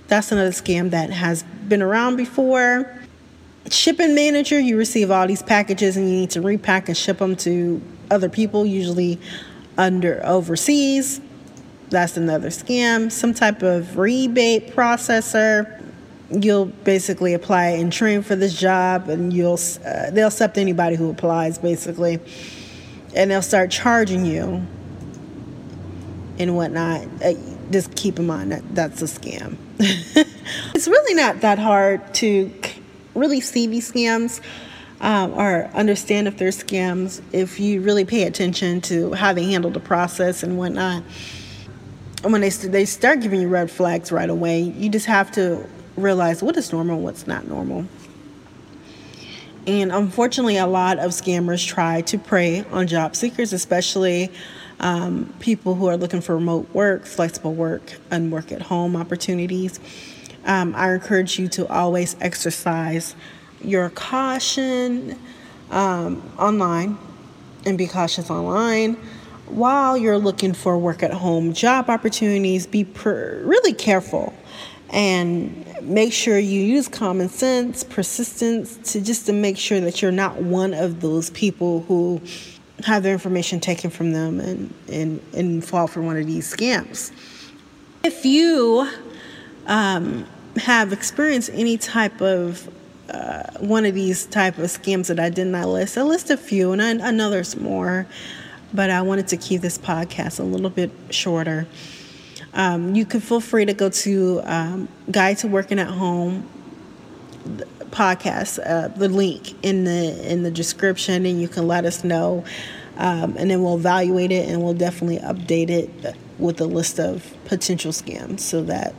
That's 0.08 0.32
another 0.32 0.52
scam 0.52 0.92
that 0.92 1.10
has 1.10 1.44
been 1.68 1.82
around 1.82 2.16
before. 2.18 3.00
Shipping 3.70 4.14
manager 4.14 4.60
you 4.60 4.78
receive 4.78 5.10
all 5.10 5.26
these 5.28 5.42
packages 5.42 5.98
and 5.98 6.08
you 6.08 6.16
need 6.16 6.30
to 6.32 6.42
repack 6.42 6.88
and 6.88 6.96
ship 6.96 7.18
them 7.18 7.36
to 7.38 7.82
other 8.12 8.30
people 8.30 8.66
usually 8.66 9.20
under 9.78 10.24
overseas. 10.24 11.20
That's 11.90 12.18
another 12.18 12.50
scam. 12.50 13.12
Some 13.12 13.34
type 13.34 13.64
of 13.64 13.98
rebate 13.98 14.76
processor. 14.76 15.82
You'll 16.30 16.66
basically 16.66 17.34
apply 17.34 17.68
and 17.68 17.92
train 17.92 18.22
for 18.22 18.36
this 18.36 18.60
job 18.60 19.10
and 19.10 19.34
you'll 19.34 19.60
uh, 19.86 20.12
they'll 20.12 20.28
accept 20.28 20.58
anybody 20.58 20.96
who 20.96 21.10
applies 21.10 21.58
basically 21.58 22.20
and 23.16 23.32
they'll 23.32 23.42
start 23.42 23.72
charging 23.72 24.26
you 24.26 24.66
and 26.38 26.56
whatnot. 26.56 27.08
Uh, 27.24 27.34
just 27.72 27.96
keep 27.96 28.20
in 28.20 28.28
mind 28.28 28.52
that 28.52 28.76
that's 28.76 29.02
a 29.02 29.06
scam. 29.06 29.58
it's 29.80 30.88
really 30.88 31.14
not 31.16 31.42
that 31.42 31.58
hard 31.58 32.14
to 32.16 32.52
really 33.16 33.42
see 33.42 33.68
these 33.68 33.92
scams 33.92 34.42
um, 35.02 35.34
or 35.34 35.66
understand 35.74 36.28
if 36.28 36.38
they're 36.38 36.50
scams 36.50 37.22
if 37.32 37.60
you 37.60 37.82
really 37.82 38.06
pay 38.06 38.24
attention 38.24 38.82
to 38.82 39.14
how 39.14 39.34
they 39.34 39.44
handle 39.46 39.72
the 39.72 39.80
process 39.80 40.44
and 40.44 40.58
whatnot. 40.58 41.04
And 42.24 42.32
when 42.32 42.42
they, 42.42 42.50
they 42.50 42.86
start 42.86 43.22
giving 43.22 43.42
you 43.42 43.48
red 43.48 43.70
flags 43.70 44.12
right 44.12 44.30
away, 44.30 44.62
you 44.62 44.90
just 44.90 45.06
have 45.06 45.32
to 45.34 45.68
realize 45.96 46.42
what 46.42 46.58
is 46.58 46.72
normal 46.72 46.96
and 46.96 47.04
what's 47.04 47.28
not 47.28 47.48
normal. 47.48 47.86
And 49.68 49.92
unfortunately, 49.92 50.58
a 50.58 50.68
lot 50.68 51.00
of 51.00 51.12
scammers 51.12 51.66
try 51.66 52.02
to 52.02 52.18
prey 52.20 52.64
on 52.72 52.88
job 52.88 53.16
seekers, 53.16 53.52
especially 53.52 54.32
um, 54.80 55.34
people 55.40 55.76
who 55.76 55.88
are 55.88 55.98
looking 55.98 56.22
for 56.22 56.36
remote 56.36 56.70
work, 56.74 57.06
flexible 57.06 57.54
work, 57.54 57.98
and 58.12 58.32
work 58.32 58.52
at 58.52 58.62
home 58.62 58.96
opportunities. 58.96 59.80
Um, 60.46 60.76
I 60.76 60.94
encourage 60.94 61.40
you 61.40 61.48
to 61.50 61.68
always 61.68 62.16
exercise 62.22 63.16
your 63.62 63.90
caution 63.90 65.18
um, 65.72 66.22
online 66.38 66.98
and 67.66 67.78
be 67.78 67.88
cautious 67.88 68.30
online 68.30 68.94
while 69.48 69.98
you're 69.98 70.20
looking 70.20 70.54
for 70.54 70.78
work 70.78 71.02
at 71.02 71.12
home 71.12 71.54
job 71.54 71.90
opportunities. 71.90 72.68
Be 72.68 72.84
really 73.04 73.74
careful 73.74 74.34
and 74.92 75.66
make 75.86 76.14
sure 76.14 76.38
you 76.38 76.62
use 76.62 76.88
common 76.88 77.30
sense, 77.30 77.84
persistence 77.84 78.78
to 78.92 79.02
just 79.02 79.26
to 79.28 79.34
make 79.34 79.58
sure 79.58 79.80
that 79.80 80.02
you're 80.02 80.12
not 80.12 80.42
one 80.42 80.74
of 80.74 81.02
those 81.02 81.30
people 81.32 81.82
who 81.82 82.22
have 82.84 83.04
their 83.04 83.14
information 83.14 83.60
taken 83.60 83.90
from 83.90 84.12
them 84.12 84.40
and, 84.40 84.74
and, 84.92 85.22
and 85.34 85.66
fall 85.66 85.88
for 85.88 86.02
one 86.02 86.18
of 86.18 86.26
these 86.28 86.54
scams. 86.54 87.12
If 88.04 88.26
you 88.26 88.90
um, 89.68 90.26
have 90.58 90.92
experienced 90.94 91.50
any 91.54 91.78
type 91.78 92.22
of 92.22 92.70
uh, 93.10 93.44
one 93.60 93.86
of 93.86 93.94
these 93.94 94.26
type 94.26 94.58
of 94.58 94.66
scams 94.66 95.08
that 95.08 95.20
I 95.20 95.30
did 95.30 95.48
not 95.48 95.68
list, 95.68 95.98
I 95.98 96.02
list 96.02 96.30
a 96.30 96.38
few 96.38 96.72
and 96.72 96.82
I, 96.82 97.08
I 97.08 97.12
know 97.12 97.30
there's 97.30 97.56
more, 97.56 98.08
but 98.74 98.90
I 98.90 99.02
wanted 99.02 99.28
to 99.30 99.38
keep 99.38 99.62
this 99.62 99.78
podcast 99.78 100.40
a 100.40 100.44
little 100.44 100.70
bit 100.70 100.92
shorter. 101.10 101.68
Um, 102.56 102.96
you 102.96 103.06
can 103.06 103.20
feel 103.20 103.42
free 103.42 103.66
to 103.66 103.74
go 103.74 103.90
to 103.90 104.42
um, 104.46 104.88
Guide 105.12 105.38
to 105.40 105.48
Working 105.48 105.78
at 105.78 105.88
Home 105.88 106.50
podcast, 107.92 108.60
uh, 108.66 108.90
the 108.90 109.08
link 109.08 109.54
in 109.64 109.84
the 109.84 110.32
in 110.32 110.44
the 110.44 110.52
description, 110.52 111.26
and 111.26 111.42
you 111.42 111.48
can 111.48 111.68
let 111.68 111.86
us 111.86 112.04
know, 112.04 112.44
um, 112.98 113.36
and 113.38 113.50
then 113.50 113.62
we'll 113.62 113.76
evaluate 113.76 114.32
it, 114.32 114.50
and 114.50 114.64
we'll 114.64 114.74
definitely 114.74 115.18
update 115.20 115.70
it 115.70 116.16
with 116.38 116.60
a 116.60 116.66
list 116.66 117.00
of 117.00 117.34
potential 117.46 117.92
scams 117.92 118.42
so 118.42 118.62
that 118.64 118.94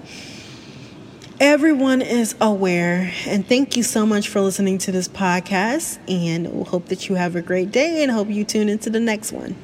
everyone 1.40 2.01
is 2.01 2.35
aware. 2.40 3.12
And 3.27 3.47
thank 3.47 3.77
you 3.77 3.83
so 3.83 4.07
much 4.07 4.29
for 4.29 4.40
listening 4.40 4.79
to 4.79 4.92
this 4.92 5.09
podcast, 5.09 5.99
and 6.09 6.53
we 6.53 6.64
hope 6.64 6.87
that 6.87 7.09
you 7.09 7.16
have 7.16 7.37
a 7.37 7.42
great 7.42 7.71
day, 7.71 8.03
and 8.03 8.12
hope 8.12 8.29
you 8.29 8.45
tune 8.45 8.69
into 8.69 8.90
the 8.90 9.01
next 9.01 9.33
one. 9.33 9.57